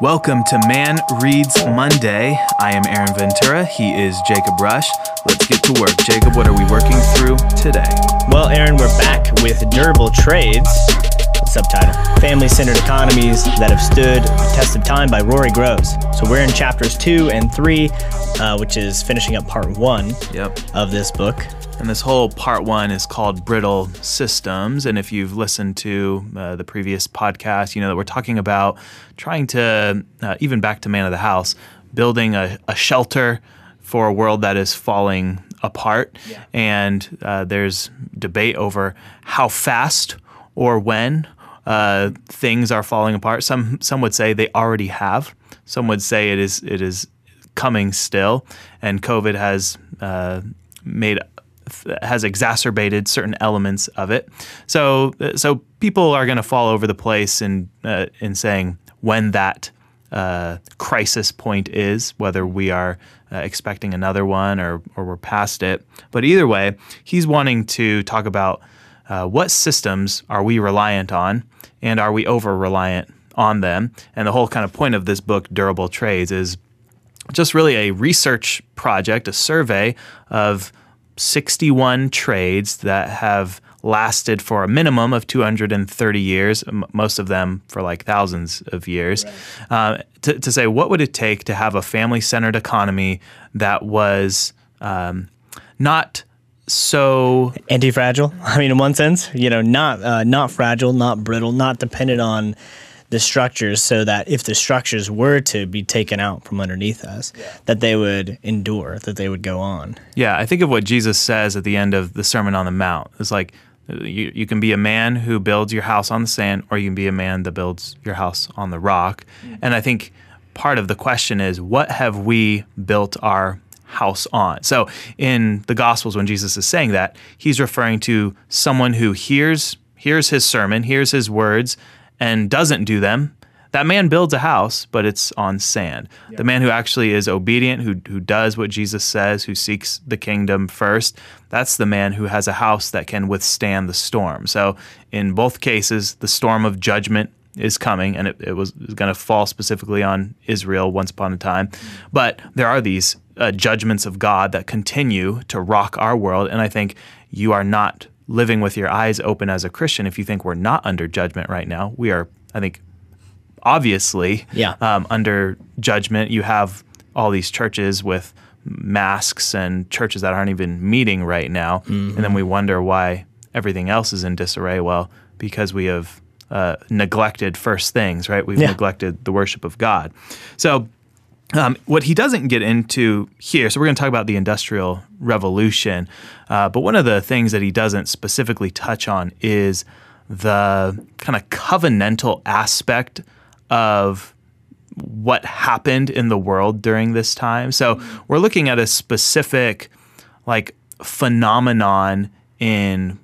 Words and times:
Welcome 0.00 0.42
to 0.48 0.60
Man 0.66 0.98
Reads 1.22 1.54
Monday. 1.66 2.36
I 2.58 2.72
am 2.74 2.82
Aaron 2.84 3.14
Ventura. 3.14 3.64
He 3.64 3.92
is 3.92 4.20
Jacob 4.26 4.60
Rush. 4.60 4.88
Let's 5.24 5.46
get 5.46 5.62
to 5.62 5.80
work. 5.80 5.96
Jacob, 5.98 6.34
what 6.34 6.48
are 6.48 6.52
we 6.52 6.64
working 6.64 6.98
through 7.14 7.36
today? 7.56 7.86
Well, 8.28 8.48
Aaron, 8.48 8.76
we're 8.76 8.98
back 8.98 9.30
with 9.40 9.70
Durable 9.70 10.10
Trades. 10.10 10.68
Subtitle 11.54 11.94
Family 12.16 12.48
Centered 12.48 12.76
Economies 12.78 13.44
That 13.44 13.70
Have 13.70 13.80
Stood 13.80 14.24
the 14.24 14.52
Test 14.56 14.74
of 14.74 14.82
Time 14.82 15.08
by 15.08 15.20
Rory 15.20 15.52
Groves. 15.52 15.92
So 16.18 16.28
we're 16.28 16.42
in 16.42 16.50
chapters 16.50 16.98
two 16.98 17.30
and 17.30 17.54
three, 17.54 17.90
uh, 18.40 18.58
which 18.58 18.76
is 18.76 19.04
finishing 19.04 19.36
up 19.36 19.46
part 19.46 19.78
one 19.78 20.12
Yep. 20.32 20.58
of 20.74 20.90
this 20.90 21.12
book. 21.12 21.46
And 21.78 21.88
this 21.88 22.00
whole 22.00 22.28
part 22.28 22.64
one 22.64 22.90
is 22.90 23.06
called 23.06 23.44
Brittle 23.44 23.86
Systems. 24.02 24.84
And 24.84 24.98
if 24.98 25.12
you've 25.12 25.36
listened 25.36 25.76
to 25.76 26.24
uh, 26.34 26.56
the 26.56 26.64
previous 26.64 27.06
podcast, 27.06 27.76
you 27.76 27.80
know 27.80 27.86
that 27.86 27.94
we're 27.96 28.02
talking 28.02 28.36
about 28.36 28.76
trying 29.16 29.46
to, 29.48 30.04
uh, 30.22 30.34
even 30.40 30.60
back 30.60 30.80
to 30.80 30.88
Man 30.88 31.04
of 31.04 31.12
the 31.12 31.18
House, 31.18 31.54
building 31.94 32.34
a, 32.34 32.58
a 32.66 32.74
shelter 32.74 33.40
for 33.78 34.08
a 34.08 34.12
world 34.12 34.40
that 34.42 34.56
is 34.56 34.74
falling 34.74 35.40
apart. 35.62 36.18
And 36.52 37.16
uh, 37.22 37.44
there's 37.44 37.90
debate 38.18 38.56
over 38.56 38.96
how 39.22 39.46
fast 39.46 40.16
or 40.56 40.80
when 40.80 41.28
uh, 41.66 42.10
things 42.26 42.70
are 42.70 42.82
falling 42.82 43.14
apart. 43.14 43.44
Some 43.44 43.80
some 43.80 44.00
would 44.00 44.14
say 44.14 44.32
they 44.32 44.50
already 44.54 44.88
have. 44.88 45.34
Some 45.64 45.88
would 45.88 46.02
say 46.02 46.32
it 46.32 46.38
is 46.38 46.62
it 46.62 46.80
is 46.80 47.06
coming 47.54 47.92
still, 47.92 48.46
and 48.82 49.02
COVID 49.02 49.34
has 49.34 49.78
uh, 50.00 50.40
made 50.84 51.18
has 52.02 52.24
exacerbated 52.24 53.08
certain 53.08 53.34
elements 53.40 53.88
of 53.88 54.10
it. 54.10 54.28
So 54.66 55.12
so 55.36 55.62
people 55.80 56.12
are 56.12 56.26
going 56.26 56.36
to 56.36 56.42
fall 56.42 56.68
over 56.68 56.86
the 56.86 56.94
place 56.94 57.40
in 57.40 57.68
uh, 57.82 58.06
in 58.20 58.34
saying 58.34 58.78
when 59.00 59.30
that 59.32 59.70
uh, 60.12 60.58
crisis 60.78 61.32
point 61.32 61.68
is, 61.68 62.14
whether 62.18 62.46
we 62.46 62.70
are 62.70 62.98
uh, 63.32 63.38
expecting 63.38 63.94
another 63.94 64.24
one 64.24 64.60
or 64.60 64.82
or 64.96 65.04
we're 65.04 65.16
past 65.16 65.62
it. 65.62 65.86
But 66.10 66.24
either 66.24 66.46
way, 66.46 66.76
he's 67.02 67.26
wanting 67.26 67.66
to 67.66 68.02
talk 68.02 68.26
about 68.26 68.60
uh, 69.08 69.26
what 69.26 69.50
systems 69.50 70.22
are 70.28 70.42
we 70.42 70.58
reliant 70.58 71.12
on, 71.12 71.44
and 71.84 72.00
are 72.00 72.12
we 72.12 72.26
over 72.26 72.56
reliant 72.56 73.08
on 73.36 73.60
them? 73.60 73.92
And 74.16 74.26
the 74.26 74.32
whole 74.32 74.48
kind 74.48 74.64
of 74.64 74.72
point 74.72 74.96
of 74.96 75.04
this 75.04 75.20
book, 75.20 75.48
Durable 75.52 75.88
Trades, 75.88 76.32
is 76.32 76.56
just 77.32 77.54
really 77.54 77.76
a 77.76 77.90
research 77.92 78.62
project, 78.74 79.28
a 79.28 79.32
survey 79.32 79.94
of 80.30 80.72
61 81.16 82.10
trades 82.10 82.78
that 82.78 83.08
have 83.08 83.60
lasted 83.82 84.40
for 84.40 84.64
a 84.64 84.68
minimum 84.68 85.12
of 85.12 85.26
230 85.26 86.20
years, 86.20 86.64
most 86.92 87.18
of 87.18 87.28
them 87.28 87.60
for 87.68 87.82
like 87.82 88.04
thousands 88.04 88.62
of 88.68 88.88
years, 88.88 89.26
uh, 89.68 89.98
to, 90.22 90.38
to 90.38 90.50
say 90.50 90.66
what 90.66 90.88
would 90.88 91.02
it 91.02 91.12
take 91.12 91.44
to 91.44 91.54
have 91.54 91.74
a 91.74 91.82
family 91.82 92.20
centered 92.20 92.56
economy 92.56 93.20
that 93.52 93.82
was 93.82 94.54
um, 94.80 95.28
not 95.78 96.24
so 96.66 97.52
Anti-fragile. 97.68 98.32
I 98.42 98.58
mean, 98.58 98.70
in 98.70 98.78
one 98.78 98.94
sense, 98.94 99.30
you 99.34 99.50
know, 99.50 99.62
not 99.62 100.02
uh, 100.02 100.24
not 100.24 100.50
fragile, 100.50 100.92
not 100.92 101.22
brittle, 101.24 101.52
not 101.52 101.78
dependent 101.78 102.20
on 102.20 102.56
the 103.10 103.20
structures, 103.20 103.82
so 103.82 104.04
that 104.04 104.28
if 104.28 104.44
the 104.44 104.54
structures 104.54 105.10
were 105.10 105.40
to 105.40 105.66
be 105.66 105.82
taken 105.82 106.18
out 106.20 106.44
from 106.44 106.60
underneath 106.60 107.04
us, 107.04 107.32
that 107.66 107.80
they 107.80 107.94
would 107.94 108.38
endure, 108.42 108.98
that 109.00 109.16
they 109.16 109.28
would 109.28 109.42
go 109.42 109.60
on. 109.60 109.96
Yeah, 110.16 110.36
I 110.36 110.46
think 110.46 110.62
of 110.62 110.70
what 110.70 110.84
Jesus 110.84 111.18
says 111.18 111.54
at 111.54 111.64
the 111.64 111.76
end 111.76 111.94
of 111.94 112.14
the 112.14 112.24
Sermon 112.24 112.54
on 112.54 112.64
the 112.64 112.72
Mount. 112.72 113.10
It's 113.20 113.30
like 113.30 113.52
you, 113.88 114.32
you 114.34 114.46
can 114.46 114.58
be 114.58 114.72
a 114.72 114.76
man 114.76 115.16
who 115.16 115.38
builds 115.38 115.72
your 115.72 115.82
house 115.82 116.10
on 116.10 116.22
the 116.22 116.26
sand, 116.26 116.64
or 116.70 116.78
you 116.78 116.88
can 116.88 116.94
be 116.94 117.06
a 117.06 117.12
man 117.12 117.42
that 117.44 117.52
builds 117.52 117.96
your 118.04 118.14
house 118.14 118.48
on 118.56 118.70
the 118.70 118.78
rock. 118.78 119.24
And 119.62 119.74
I 119.74 119.80
think 119.80 120.12
part 120.54 120.78
of 120.78 120.88
the 120.88 120.94
question 120.94 121.40
is 121.40 121.60
what 121.60 121.90
have 121.90 122.18
we 122.18 122.64
built 122.84 123.16
our 123.22 123.60
house 123.94 124.26
on? 124.32 124.62
So 124.62 124.88
in 125.18 125.62
the 125.66 125.74
Gospels, 125.74 126.16
when 126.16 126.26
Jesus 126.26 126.56
is 126.56 126.66
saying 126.66 126.92
that, 126.92 127.16
he's 127.38 127.60
referring 127.60 128.00
to 128.00 128.34
someone 128.48 128.92
who 128.92 129.12
hears 129.12 129.76
hears 129.96 130.28
his 130.28 130.44
sermon, 130.44 130.82
hears 130.82 131.12
his 131.12 131.30
words, 131.30 131.78
and 132.20 132.50
doesn't 132.50 132.84
do 132.84 133.00
them. 133.00 133.34
That 133.74 133.86
man 133.86 134.08
builds 134.08 134.32
a 134.32 134.38
house, 134.38 134.86
but 134.86 135.04
it's 135.04 135.32
on 135.32 135.58
sand. 135.58 136.08
The 136.30 136.44
man 136.44 136.62
who 136.62 136.68
actually 136.68 137.12
is 137.12 137.26
obedient, 137.26 137.82
who, 137.82 138.00
who 138.06 138.20
does 138.20 138.56
what 138.56 138.70
Jesus 138.70 139.02
says, 139.02 139.42
who 139.42 139.56
seeks 139.56 140.00
the 140.06 140.16
kingdom 140.16 140.68
first, 140.68 141.18
that's 141.48 141.76
the 141.76 141.86
man 141.86 142.12
who 142.12 142.26
has 142.26 142.46
a 142.46 142.52
house 142.52 142.90
that 142.90 143.08
can 143.08 143.26
withstand 143.26 143.88
the 143.88 143.94
storm. 143.94 144.46
So, 144.46 144.76
in 145.10 145.32
both 145.32 145.60
cases, 145.60 146.14
the 146.16 146.28
storm 146.28 146.64
of 146.64 146.78
judgment 146.78 147.30
is 147.56 147.76
coming, 147.76 148.16
and 148.16 148.28
it, 148.28 148.36
it 148.40 148.52
was 148.52 148.70
going 148.70 149.12
to 149.12 149.18
fall 149.18 149.44
specifically 149.44 150.04
on 150.04 150.36
Israel 150.46 150.92
once 150.92 151.10
upon 151.10 151.32
a 151.32 151.36
time. 151.36 151.66
Mm. 151.66 151.78
But 152.12 152.40
there 152.54 152.68
are 152.68 152.80
these 152.80 153.16
uh, 153.36 153.50
judgments 153.52 154.06
of 154.06 154.18
God 154.18 154.52
that 154.52 154.66
continue 154.66 155.40
to 155.48 155.60
rock 155.60 155.96
our 155.98 156.16
world, 156.16 156.48
and 156.48 156.60
I 156.60 156.68
think 156.68 156.94
you 157.30 157.52
are 157.52 157.64
not 157.64 158.06
living 158.28 158.60
with 158.60 158.76
your 158.76 158.90
eyes 158.90 159.20
open 159.20 159.50
as 159.50 159.64
a 159.64 159.68
Christian 159.70 160.06
if 160.06 160.18
you 160.18 160.24
think 160.24 160.44
we're 160.44 160.54
not 160.54 160.84
under 160.86 161.06
judgment 161.06 161.50
right 161.50 161.68
now. 161.68 161.92
We 161.96 162.10
are, 162.10 162.28
I 162.54 162.60
think, 162.60 162.80
obviously 163.62 164.46
Yeah. 164.52 164.74
um, 164.80 165.06
under 165.10 165.56
judgment. 165.80 166.30
You 166.30 166.42
have 166.42 166.84
all 167.16 167.30
these 167.30 167.50
churches 167.50 168.02
with 168.04 168.32
masks 168.64 169.54
and 169.54 169.88
churches 169.90 170.22
that 170.22 170.32
aren't 170.32 170.50
even 170.50 170.88
meeting 170.88 171.22
right 171.24 171.50
now. 171.50 171.82
And 171.86 172.16
then 172.16 172.32
we 172.34 172.42
wonder 172.42 172.82
why 172.82 173.26
everything 173.54 173.90
else 173.90 174.12
is 174.12 174.24
in 174.24 174.36
disarray. 174.36 174.80
Well, 174.80 175.10
because 175.38 175.74
we 175.74 175.84
have 175.86 176.20
uh, 176.50 176.76
neglected 176.90 177.56
first 177.56 177.92
things, 177.94 178.28
right? 178.28 178.46
We've 178.46 178.58
Yeah. 178.58 178.68
neglected 178.70 179.24
the 179.24 179.32
worship 179.32 179.64
of 179.64 179.76
God. 179.78 180.12
So, 180.56 180.88
um, 181.54 181.76
what 181.86 182.02
he 182.02 182.14
doesn't 182.14 182.48
get 182.48 182.62
into 182.62 183.28
here, 183.38 183.70
so 183.70 183.80
we're 183.80 183.86
going 183.86 183.96
to 183.96 184.00
talk 184.00 184.08
about 184.08 184.26
the 184.26 184.36
Industrial 184.36 185.02
Revolution, 185.20 186.08
uh, 186.48 186.68
but 186.68 186.80
one 186.80 186.96
of 186.96 187.04
the 187.04 187.20
things 187.20 187.52
that 187.52 187.62
he 187.62 187.70
doesn't 187.70 188.06
specifically 188.06 188.70
touch 188.70 189.08
on 189.08 189.32
is 189.40 189.84
the 190.28 191.06
kind 191.18 191.36
of 191.36 191.48
covenantal 191.50 192.42
aspect 192.44 193.20
of 193.70 194.34
what 195.02 195.44
happened 195.44 196.10
in 196.10 196.28
the 196.28 196.38
world 196.38 196.80
during 196.80 197.12
this 197.12 197.34
time. 197.34 197.72
So 197.72 198.00
we're 198.28 198.38
looking 198.38 198.68
at 198.68 198.78
a 198.78 198.86
specific 198.86 199.90
like 200.46 200.74
phenomenon 201.02 202.30
in 202.58 203.18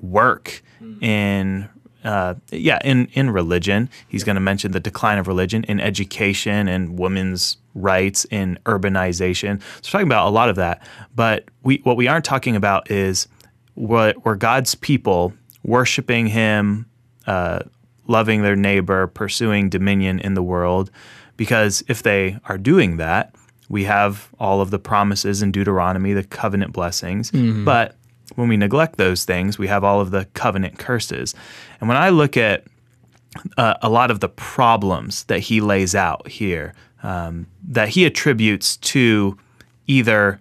work, 0.00 0.62
in 1.00 1.68
uh, 2.06 2.34
yeah, 2.50 2.78
in 2.84 3.06
in 3.14 3.30
religion. 3.30 3.90
He's 4.08 4.24
going 4.24 4.36
to 4.36 4.40
mention 4.40 4.72
the 4.72 4.80
decline 4.80 5.18
of 5.18 5.26
religion 5.26 5.64
in 5.64 5.80
education 5.80 6.68
and 6.68 6.98
women's 6.98 7.56
rights 7.74 8.24
in 8.30 8.58
urbanization. 8.64 9.60
So 9.82 9.88
we're 9.88 9.90
talking 9.90 10.06
about 10.06 10.28
a 10.28 10.30
lot 10.30 10.48
of 10.48 10.56
that. 10.56 10.86
But 11.14 11.44
we 11.62 11.80
what 11.82 11.96
we 11.96 12.06
aren't 12.06 12.24
talking 12.24 12.54
about 12.56 12.90
is 12.90 13.26
what 13.74 14.24
were 14.24 14.36
God's 14.36 14.74
people 14.76 15.34
worshiping 15.64 16.28
Him, 16.28 16.86
uh, 17.26 17.60
loving 18.06 18.42
their 18.42 18.56
neighbor, 18.56 19.08
pursuing 19.08 19.68
dominion 19.68 20.20
in 20.20 20.34
the 20.34 20.42
world. 20.42 20.90
Because 21.36 21.84
if 21.88 22.02
they 22.02 22.38
are 22.46 22.56
doing 22.56 22.96
that, 22.98 23.34
we 23.68 23.84
have 23.84 24.28
all 24.38 24.60
of 24.60 24.70
the 24.70 24.78
promises 24.78 25.42
in 25.42 25.50
Deuteronomy, 25.50 26.12
the 26.12 26.24
covenant 26.24 26.72
blessings. 26.72 27.30
But 27.64 27.96
when 28.36 28.48
we 28.48 28.56
neglect 28.56 28.96
those 28.96 29.24
things, 29.24 29.58
we 29.58 29.66
have 29.66 29.84
all 29.84 30.00
of 30.00 30.10
the 30.10 30.26
covenant 30.34 30.78
curses. 30.78 31.34
And 31.80 31.88
when 31.88 31.96
I 31.96 32.10
look 32.10 32.36
at 32.36 32.64
uh, 33.56 33.74
a 33.82 33.88
lot 33.88 34.10
of 34.10 34.20
the 34.20 34.28
problems 34.28 35.24
that 35.24 35.40
he 35.40 35.60
lays 35.60 35.94
out 35.94 36.28
here, 36.28 36.74
um, 37.02 37.46
that 37.68 37.90
he 37.90 38.04
attributes 38.04 38.76
to 38.78 39.36
either 39.86 40.40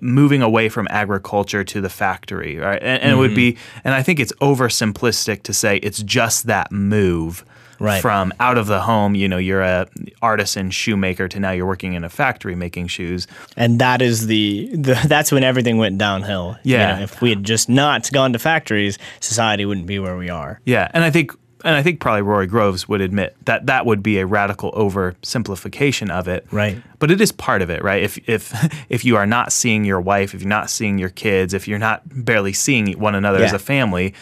moving 0.00 0.42
away 0.42 0.68
from 0.68 0.86
agriculture 0.90 1.62
to 1.64 1.80
the 1.80 1.90
factory, 1.90 2.56
right? 2.56 2.82
And, 2.82 3.02
and 3.02 3.12
it 3.12 3.16
would 3.16 3.34
be, 3.34 3.58
and 3.84 3.94
I 3.94 4.02
think 4.02 4.18
it's 4.18 4.32
oversimplistic 4.34 5.42
to 5.42 5.52
say 5.52 5.76
it's 5.78 6.02
just 6.02 6.46
that 6.46 6.72
move 6.72 7.44
Right. 7.78 8.00
from 8.00 8.32
out 8.40 8.58
of 8.58 8.66
the 8.66 8.80
home. 8.80 9.14
You 9.14 9.28
know, 9.28 9.38
you're 9.38 9.62
a 9.62 9.86
artisan 10.22 10.70
shoemaker 10.70 11.28
to 11.28 11.40
now 11.40 11.50
you're 11.52 11.66
working 11.66 11.94
in 11.94 12.04
a 12.04 12.08
factory 12.08 12.54
making 12.54 12.86
shoes. 12.88 13.26
and 13.56 13.78
that 13.80 14.00
is 14.02 14.26
the, 14.26 14.70
the 14.74 14.94
that's 15.06 15.30
when 15.32 15.44
everything 15.44 15.78
went 15.78 15.98
downhill. 15.98 16.56
You 16.62 16.76
Yeah. 16.76 16.96
know, 16.96 17.02
if 17.02 17.20
we 17.20 17.30
had 17.30 17.44
just 17.44 17.68
not 17.68 18.10
gone 18.12 18.32
to 18.32 18.38
factories, 18.38 18.98
society 19.20 19.64
wouldn't 19.64 19.86
be 19.86 19.98
where 19.98 20.16
we 20.16 20.30
are. 20.30 20.60
Yeah, 20.64 20.88
and 20.94 21.04
I 21.04 21.10
think 21.10 21.32
and 21.66 21.74
I 21.74 21.82
think 21.82 21.98
probably 21.98 22.20
Rory 22.20 22.46
Groves 22.46 22.86
would 22.90 23.00
admit 23.00 23.34
that 23.46 23.64
that 23.66 23.86
would 23.86 24.02
be 24.02 24.18
a 24.18 24.26
radical 24.26 24.70
oversimplification 24.72 26.10
of 26.10 26.28
it. 26.28 26.46
Right. 26.50 26.76
But 26.98 27.10
it 27.10 27.20
is 27.22 27.32
part 27.32 27.62
of 27.62 27.70
it, 27.70 27.82
right? 27.82 28.02
If 28.02 28.18
if 28.28 28.52
if 28.90 29.04
you 29.04 29.16
are 29.16 29.26
not 29.26 29.52
seeing 29.52 29.84
your 29.84 30.00
wife, 30.00 30.34
if 30.34 30.42
you're 30.42 30.48
not 30.48 30.70
seeing 30.70 30.98
your 30.98 31.08
kids, 31.08 31.54
if 31.54 31.66
you're 31.66 31.78
not 31.78 32.02
barely 32.06 32.52
seeing 32.52 32.92
one 32.98 33.14
another 33.14 33.42
as 33.42 33.52
a 33.52 33.58
family, 33.58 34.14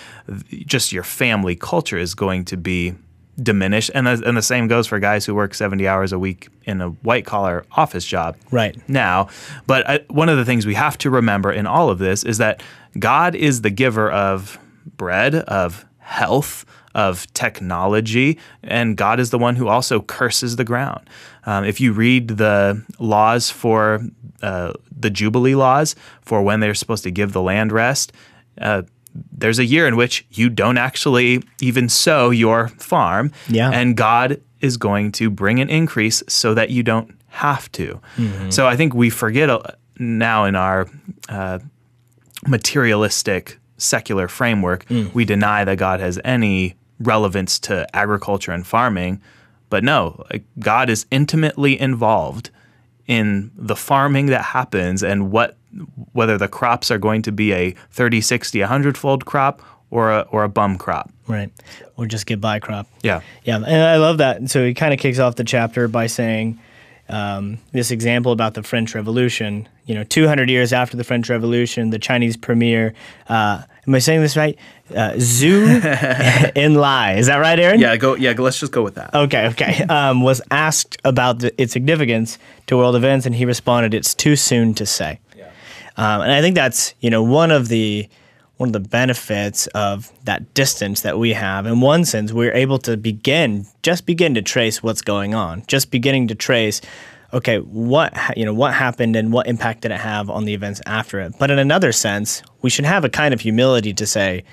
just 0.66 0.92
your 0.92 1.02
family 1.02 1.56
culture 1.56 1.98
is 1.98 2.14
going 2.14 2.44
to 2.46 2.56
be 2.56 2.94
diminished. 3.40 3.90
And 3.94 4.06
the, 4.06 4.22
and 4.26 4.36
the 4.36 4.42
same 4.42 4.68
goes 4.68 4.86
for 4.86 4.98
guys 4.98 5.24
who 5.24 5.34
work 5.34 5.54
70 5.54 5.86
hours 5.88 6.12
a 6.12 6.18
week 6.18 6.48
in 6.64 6.80
a 6.80 6.88
white 6.90 7.24
collar 7.24 7.64
office 7.72 8.04
job 8.04 8.36
Right. 8.50 8.76
now. 8.88 9.28
But 9.66 9.88
I, 9.88 10.00
one 10.08 10.28
of 10.28 10.36
the 10.36 10.44
things 10.44 10.66
we 10.66 10.74
have 10.74 10.98
to 10.98 11.10
remember 11.10 11.50
in 11.52 11.66
all 11.66 11.88
of 11.90 11.98
this 11.98 12.24
is 12.24 12.38
that 12.38 12.62
God 12.98 13.34
is 13.34 13.62
the 13.62 13.70
giver 13.70 14.10
of 14.10 14.58
bread, 14.96 15.34
of 15.34 15.86
health, 15.98 16.64
of 16.94 17.32
technology, 17.32 18.38
and 18.62 18.96
God 18.98 19.18
is 19.18 19.30
the 19.30 19.38
one 19.38 19.56
who 19.56 19.68
also 19.68 20.02
curses 20.02 20.56
the 20.56 20.64
ground. 20.64 21.08
Um, 21.46 21.64
if 21.64 21.80
you 21.80 21.92
read 21.94 22.28
the 22.28 22.84
laws 22.98 23.48
for 23.50 24.00
uh, 24.42 24.74
the 24.94 25.08
Jubilee 25.08 25.54
laws 25.54 25.94
for 26.20 26.42
when 26.42 26.60
they're 26.60 26.74
supposed 26.74 27.02
to 27.04 27.10
give 27.10 27.32
the 27.32 27.40
land 27.40 27.72
rest, 27.72 28.12
uh, 28.60 28.82
there's 29.30 29.58
a 29.58 29.64
year 29.64 29.86
in 29.86 29.96
which 29.96 30.24
you 30.30 30.48
don't 30.48 30.78
actually 30.78 31.42
even 31.60 31.88
sow 31.88 32.30
your 32.30 32.68
farm, 32.68 33.32
Yeah. 33.48 33.70
and 33.70 33.96
God 33.96 34.40
is 34.60 34.76
going 34.76 35.12
to 35.12 35.28
bring 35.30 35.60
an 35.60 35.68
increase 35.68 36.22
so 36.28 36.54
that 36.54 36.70
you 36.70 36.82
don't 36.82 37.14
have 37.28 37.70
to. 37.72 38.00
So 38.50 38.66
I 38.66 38.76
think 38.76 38.94
we 38.94 39.10
forget 39.10 39.50
now 39.98 40.44
in 40.44 40.54
our 40.56 40.88
uh, 41.28 41.58
materialistic 42.46 43.58
secular 43.78 44.28
framework, 44.28 44.84
we 45.14 45.24
deny 45.24 45.64
that 45.64 45.76
God 45.78 46.00
has 46.00 46.20
any 46.24 46.74
relevance 47.00 47.58
to 47.60 47.86
agriculture 47.96 48.52
and 48.52 48.66
farming. 48.66 49.20
But 49.70 49.82
no, 49.82 50.24
like, 50.30 50.44
God 50.58 50.88
is 50.90 51.06
intimately 51.10 51.80
involved 51.80 52.50
in 53.06 53.50
the 53.56 53.74
farming 53.74 54.26
that 54.26 54.42
happens 54.42 55.02
and 55.02 55.32
what 55.32 55.56
whether 56.12 56.38
the 56.38 56.48
crops 56.48 56.90
are 56.90 56.98
going 56.98 57.22
to 57.22 57.32
be 57.32 57.52
a 57.52 57.74
30, 57.90 58.20
60, 58.20 58.60
100 58.60 58.98
fold 58.98 59.24
crop 59.24 59.62
or 59.90 60.10
a, 60.10 60.20
or 60.30 60.44
a 60.44 60.48
bum 60.48 60.76
crop. 60.78 61.10
Right. 61.28 61.50
Or 61.96 62.06
just 62.06 62.26
get 62.26 62.40
by 62.40 62.58
crop. 62.58 62.86
Yeah. 63.02 63.20
Yeah, 63.44 63.56
and 63.56 63.66
I 63.66 63.96
love 63.96 64.18
that. 64.18 64.50
So 64.50 64.64
he 64.66 64.74
kind 64.74 64.92
of 64.92 64.98
kicks 64.98 65.18
off 65.18 65.36
the 65.36 65.44
chapter 65.44 65.88
by 65.88 66.06
saying 66.06 66.58
um, 67.08 67.58
this 67.72 67.90
example 67.90 68.32
about 68.32 68.54
the 68.54 68.62
French 68.62 68.94
Revolution. 68.94 69.68
You 69.86 69.94
know, 69.94 70.04
200 70.04 70.48
years 70.48 70.72
after 70.72 70.96
the 70.96 71.04
French 71.04 71.28
Revolution, 71.28 71.90
the 71.90 71.98
Chinese 71.98 72.36
premier, 72.36 72.94
uh, 73.28 73.62
am 73.86 73.94
I 73.94 73.98
saying 73.98 74.22
this 74.22 74.36
right? 74.36 74.58
Uh, 74.90 75.12
Zhu 75.12 75.80
Enlai. 76.56 77.18
Is 77.18 77.26
that 77.26 77.36
right, 77.36 77.58
Aaron? 77.58 77.80
Yeah, 77.80 77.96
go 77.96 78.14
yeah, 78.14 78.34
let's 78.38 78.58
just 78.58 78.72
go 78.72 78.82
with 78.82 78.94
that. 78.94 79.14
Okay, 79.14 79.46
okay. 79.48 79.82
Um, 79.84 80.22
was 80.22 80.40
asked 80.50 80.96
about 81.04 81.40
the, 81.40 81.60
its 81.60 81.72
significance 81.72 82.38
to 82.66 82.76
world 82.76 82.96
events, 82.96 83.26
and 83.26 83.34
he 83.34 83.44
responded, 83.44 83.94
"It's 83.94 84.14
too 84.14 84.36
soon 84.36 84.74
to 84.74 84.86
say." 84.86 85.18
Um, 85.96 86.22
and 86.22 86.32
I 86.32 86.40
think 86.40 86.54
that's 86.54 86.94
you 87.00 87.10
know 87.10 87.22
one 87.22 87.50
of 87.50 87.68
the 87.68 88.08
one 88.56 88.68
of 88.68 88.72
the 88.72 88.88
benefits 88.88 89.66
of 89.68 90.12
that 90.24 90.54
distance 90.54 91.00
that 91.00 91.18
we 91.18 91.32
have. 91.32 91.66
In 91.66 91.80
one 91.80 92.04
sense, 92.04 92.32
we're 92.32 92.52
able 92.52 92.78
to 92.78 92.96
begin 92.96 93.66
just 93.82 94.06
begin 94.06 94.34
to 94.34 94.42
trace 94.42 94.82
what's 94.82 95.02
going 95.02 95.34
on, 95.34 95.64
just 95.66 95.90
beginning 95.90 96.28
to 96.28 96.34
trace. 96.34 96.80
Okay, 97.34 97.58
what 97.58 98.14
you 98.36 98.44
know, 98.44 98.52
what 98.52 98.74
happened 98.74 99.16
and 99.16 99.32
what 99.32 99.46
impact 99.46 99.82
did 99.82 99.90
it 99.90 100.00
have 100.00 100.28
on 100.28 100.44
the 100.44 100.54
events 100.54 100.80
after 100.86 101.18
it? 101.20 101.34
But 101.38 101.50
in 101.50 101.58
another 101.58 101.90
sense, 101.92 102.42
we 102.60 102.70
should 102.70 102.84
have 102.84 103.04
a 103.04 103.08
kind 103.08 103.32
of 103.32 103.40
humility 103.40 103.94
to 103.94 104.06
say, 104.06 104.44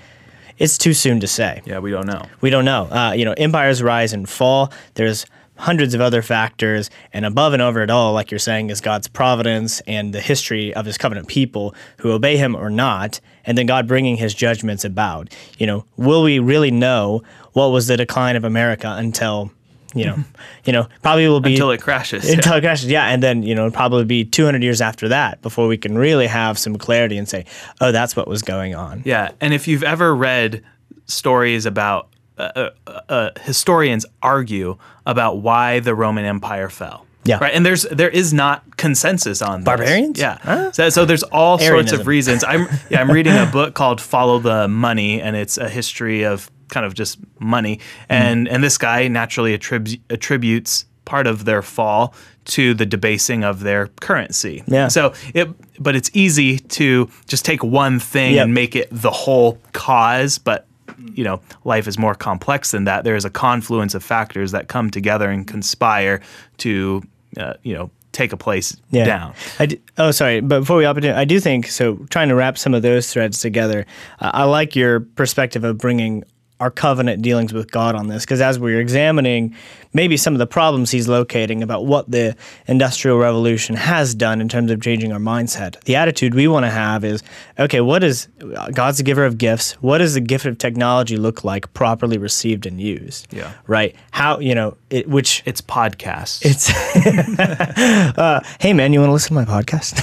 it's 0.60 0.78
too 0.78 0.94
soon 0.94 1.20
to 1.22 1.28
say. 1.28 1.62
Yeah, 1.66 1.80
we 1.80 1.92
don't 1.92 2.06
know. 2.06 2.26
We 2.42 2.50
don't 2.50 2.66
know. 2.66 2.84
Uh, 2.86 3.14
you 3.16 3.26
know, 3.26 3.34
empires 3.34 3.82
rise 3.82 4.14
and 4.14 4.30
fall. 4.30 4.72
There's 4.96 5.26
hundreds 5.60 5.94
of 5.94 6.02
other 6.02 6.22
factors, 6.22 6.90
and 7.14 7.26
above 7.26 7.54
and 7.54 7.62
over 7.62 7.82
it 7.82 7.90
all, 7.90 8.14
like 8.14 8.32
you're 8.32 8.40
saying, 8.40 8.70
is 8.70 8.82
God's 8.82 9.08
providence 9.08 9.82
and 9.82 10.14
the 10.14 10.22
history 10.22 10.74
of 10.74 10.86
His 10.86 10.98
covenant 10.98 11.28
people 11.28 11.76
who 11.98 12.12
obey 12.12 12.38
Him 12.38 12.56
or 12.56 12.70
not, 12.70 13.20
and 13.46 13.58
then 13.58 13.66
God 13.66 13.88
bringing 13.88 14.18
His 14.18 14.34
judgments 14.34 14.86
about. 14.86 15.34
You 15.58 15.68
know, 15.68 15.86
will 15.98 16.24
we 16.24 16.40
really 16.40 16.72
know 16.72 17.24
what 17.54 17.68
was 17.68 17.88
the 17.88 17.98
decline 17.98 18.36
of 18.36 18.44
America 18.44 18.96
until? 18.98 19.52
You 19.96 20.06
know, 20.06 20.18
you 20.66 20.72
know, 20.72 20.88
probably 21.02 21.28
will 21.28 21.40
be 21.40 21.54
Until 21.54 21.72
it 21.72 21.82
crashes. 21.82 22.30
until 22.30 22.52
yeah. 22.52 22.58
it 22.60 22.62
crashes, 22.62 22.92
yeah, 22.92 23.08
and 23.08 23.24
then 23.24 23.42
you 23.42 23.56
know, 23.56 23.66
it'll 23.66 23.76
probably 23.76 24.06
be 24.06 24.24
200 24.24 24.62
years 24.62 24.82
after 24.82 25.08
that 25.08 25.42
before 25.42 25.68
we 25.68 25.78
can 25.78 25.98
really 25.98 26.28
have 26.28 26.60
some 26.60 26.78
clarity 26.78 27.18
and 27.18 27.28
say, 27.28 27.44
oh, 27.82 27.92
that's 27.92 28.16
what 28.16 28.28
was 28.28 28.44
going 28.44 28.76
on. 28.76 29.02
Yeah, 29.04 29.32
and 29.42 29.52
if 29.52 29.68
you've 29.68 29.84
ever 29.84 30.16
read 30.16 30.64
stories 31.08 31.66
about 31.66 32.08
uh, 32.40 32.70
uh, 32.88 33.02
uh, 33.10 33.30
historians 33.42 34.06
argue 34.22 34.78
about 35.06 35.38
why 35.40 35.80
the 35.80 35.94
Roman 35.94 36.26
Empire 36.26 36.70
fell. 36.70 37.06
Yeah. 37.26 37.38
Right. 37.40 37.54
And 37.54 37.66
there's 37.66 37.84
there 37.84 38.10
is 38.10 38.34
not 38.34 38.78
consensus 38.78 39.42
on 39.42 39.60
this. 39.62 39.66
Barbarians? 39.66 40.18
Yeah. 40.20 40.38
Huh? 40.42 40.72
So, 40.72 40.90
so 40.90 41.06
there's 41.06 41.24
all 41.24 41.60
sorts 41.60 41.92
of 41.92 42.08
reasons. 42.08 42.44
I'm 42.44 42.68
yeah 42.90 43.02
I'm 43.02 43.12
reading 43.12 43.36
a 43.36 43.46
book 43.46 43.76
called 43.76 44.00
Follow 44.00 44.40
the 44.40 44.68
Money, 44.68 45.22
and 45.22 45.36
it's 45.36 45.58
a 45.58 45.70
history 45.70 46.24
of 46.24 46.50
kind 46.70 46.86
of 46.86 46.94
just 46.94 47.20
money. 47.40 47.78
Mm-hmm. 47.78 48.14
And 48.14 48.48
and 48.48 48.64
this 48.64 48.78
guy 48.78 49.08
naturally 49.10 49.54
attributes 49.54 50.02
attributes 50.10 50.86
part 51.06 51.28
of 51.28 51.44
their 51.46 51.62
fall 51.62 52.14
to 52.46 52.74
the 52.74 52.86
debasing 52.86 53.44
of 53.44 53.60
their 53.60 53.88
currency. 54.00 54.64
Yeah. 54.68 54.88
So 54.88 55.14
it 55.34 55.50
but 55.80 55.96
it's 55.96 56.10
easy 56.14 56.58
to 56.58 57.10
just 57.28 57.44
take 57.46 57.64
one 57.64 58.00
thing 58.00 58.36
Yep. 58.36 58.44
and 58.46 58.54
make 58.54 58.76
it 58.76 58.88
the 58.92 59.12
whole 59.12 59.60
cause, 59.74 60.38
but 60.38 60.68
you 61.14 61.24
know, 61.24 61.42
life 61.64 61.88
is 61.88 61.98
more 61.98 62.16
complex 62.16 62.72
than 62.72 62.86
that. 62.86 63.04
There 63.04 63.16
is 63.16 63.26
a 63.26 63.30
confluence 63.30 63.96
of 63.96 64.04
factors 64.04 64.52
that 64.52 64.68
come 64.68 64.90
together 64.90 65.30
and 65.30 65.48
conspire 65.48 66.22
to, 66.58 67.02
uh, 67.38 67.54
you 67.64 67.74
know, 67.74 67.92
take 68.12 68.34
a 68.34 68.38
place 68.38 68.76
yeah. 68.92 69.06
down. 69.06 69.34
D- 69.60 69.80
oh, 69.98 70.12
sorry. 70.12 70.42
But 70.42 70.62
before 70.62 70.78
we 70.78 70.86
into, 70.86 71.16
I 71.16 71.26
do 71.26 71.40
think 71.40 71.68
so. 71.68 71.96
Trying 72.10 72.30
to 72.30 72.36
wrap 72.36 72.58
some 72.58 72.74
of 72.74 72.82
those 72.82 73.12
threads 73.12 73.40
together, 73.40 73.86
uh, 74.20 74.32
I 74.34 74.44
like 74.44 74.76
your 74.76 75.02
perspective 75.02 75.64
of 75.64 75.78
bringing 75.78 76.24
our 76.60 76.70
covenant 76.72 77.22
dealings 77.22 77.54
with 77.54 77.72
God 77.72 77.96
on 77.96 78.08
this, 78.08 78.26
because 78.26 78.42
as 78.42 78.60
we're 78.60 78.80
examining 78.82 79.56
maybe 79.94 80.18
some 80.18 80.34
of 80.34 80.40
the 80.40 80.46
problems 80.48 80.92
he's 80.92 81.08
locating 81.08 81.64
about 81.64 81.86
what 81.86 82.10
the 82.12 82.36
industrial 82.68 83.18
revolution 83.18 83.76
has 83.76 84.14
done 84.14 84.40
in 84.42 84.48
terms 84.48 84.70
of 84.70 84.82
changing 84.82 85.12
our 85.12 85.20
mindset, 85.20 85.82
the 85.86 85.96
attitude 85.96 86.36
we 86.36 86.48
want 86.48 86.64
to 86.66 86.70
have 86.70 87.04
is, 87.04 87.24
okay, 87.58 87.82
what 87.82 88.04
is 88.04 88.28
God's 88.74 88.98
the 88.98 89.04
giver 89.04 89.26
of 89.26 89.38
gifts? 89.38 89.72
What 89.82 90.00
does 90.00 90.14
the 90.14 90.22
gift 90.22 90.46
of 90.46 90.58
technology 90.58 91.18
look 91.18 91.44
like 91.44 91.74
properly 91.74 92.18
received 92.18 92.66
and 92.66 92.80
used? 92.80 93.34
Yeah. 93.34 93.54
Right. 93.66 93.96
How 94.12 94.40
you 94.40 94.54
know 94.54 94.78
it, 94.90 95.08
which 95.08 95.42
It's 95.46 95.62
podcasts. 95.62 96.42
it's 96.44 96.70
uh, 98.18 98.42
hey 98.60 98.74
man, 98.74 98.94
you 98.94 99.00
want 99.00 99.10
to 99.10 99.14
listen 99.14 99.30
to 99.30 99.34
my 99.34 99.46
podcast? 99.46 99.96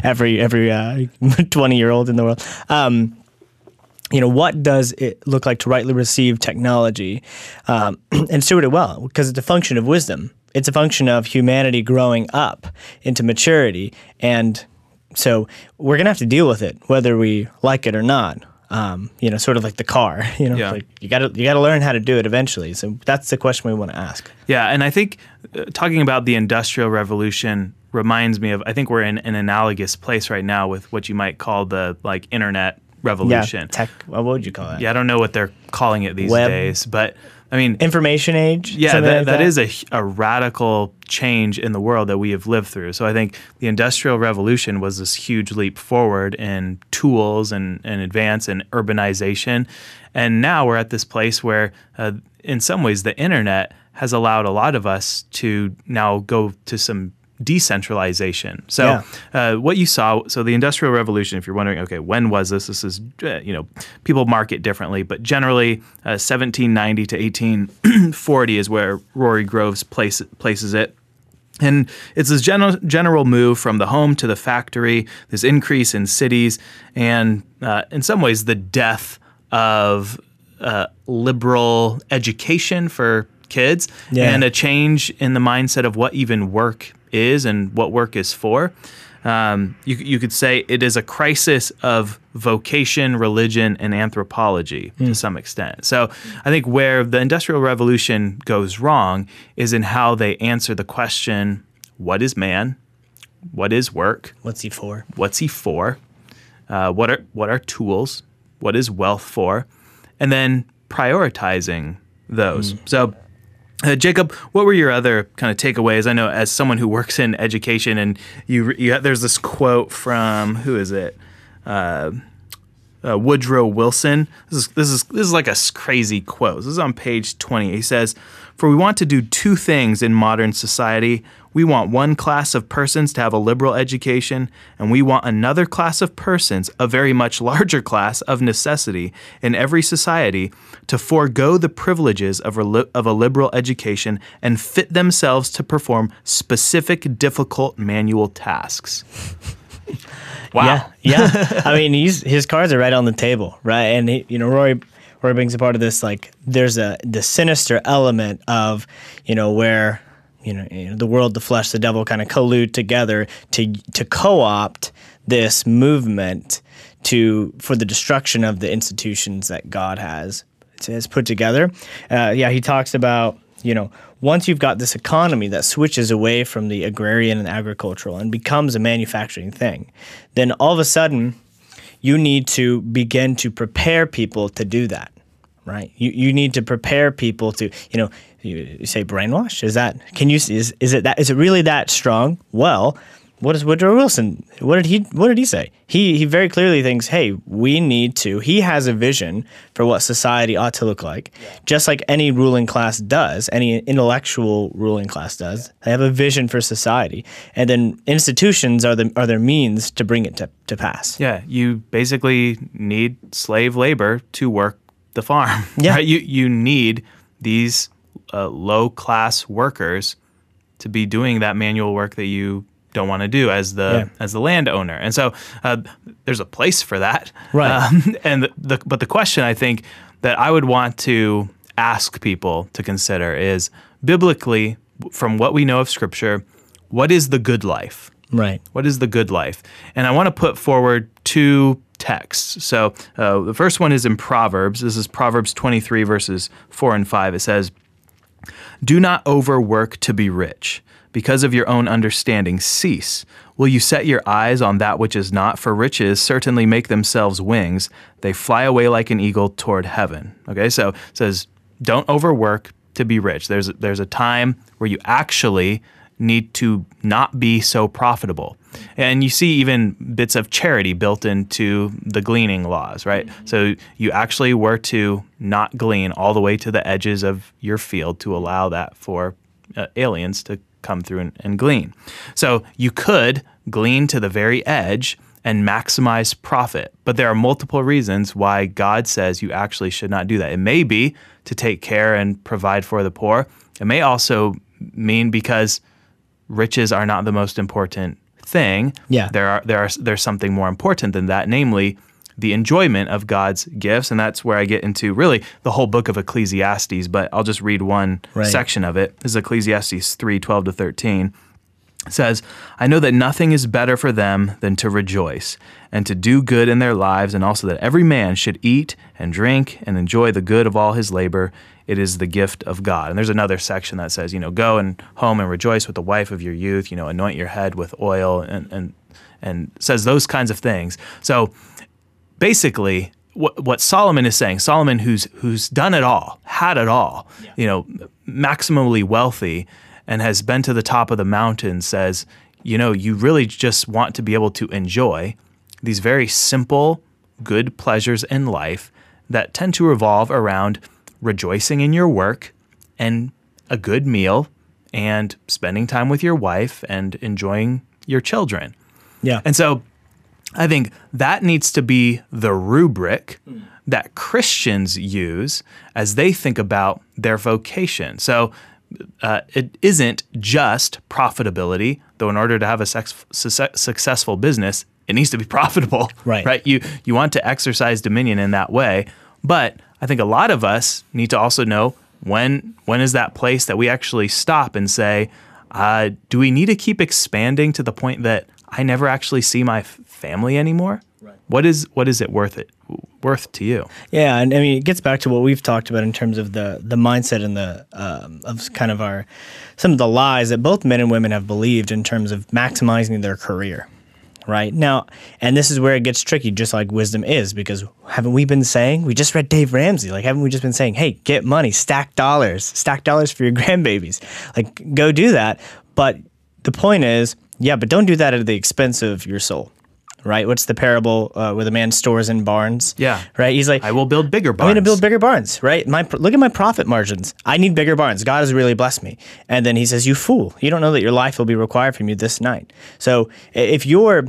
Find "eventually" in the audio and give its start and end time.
22.26-22.74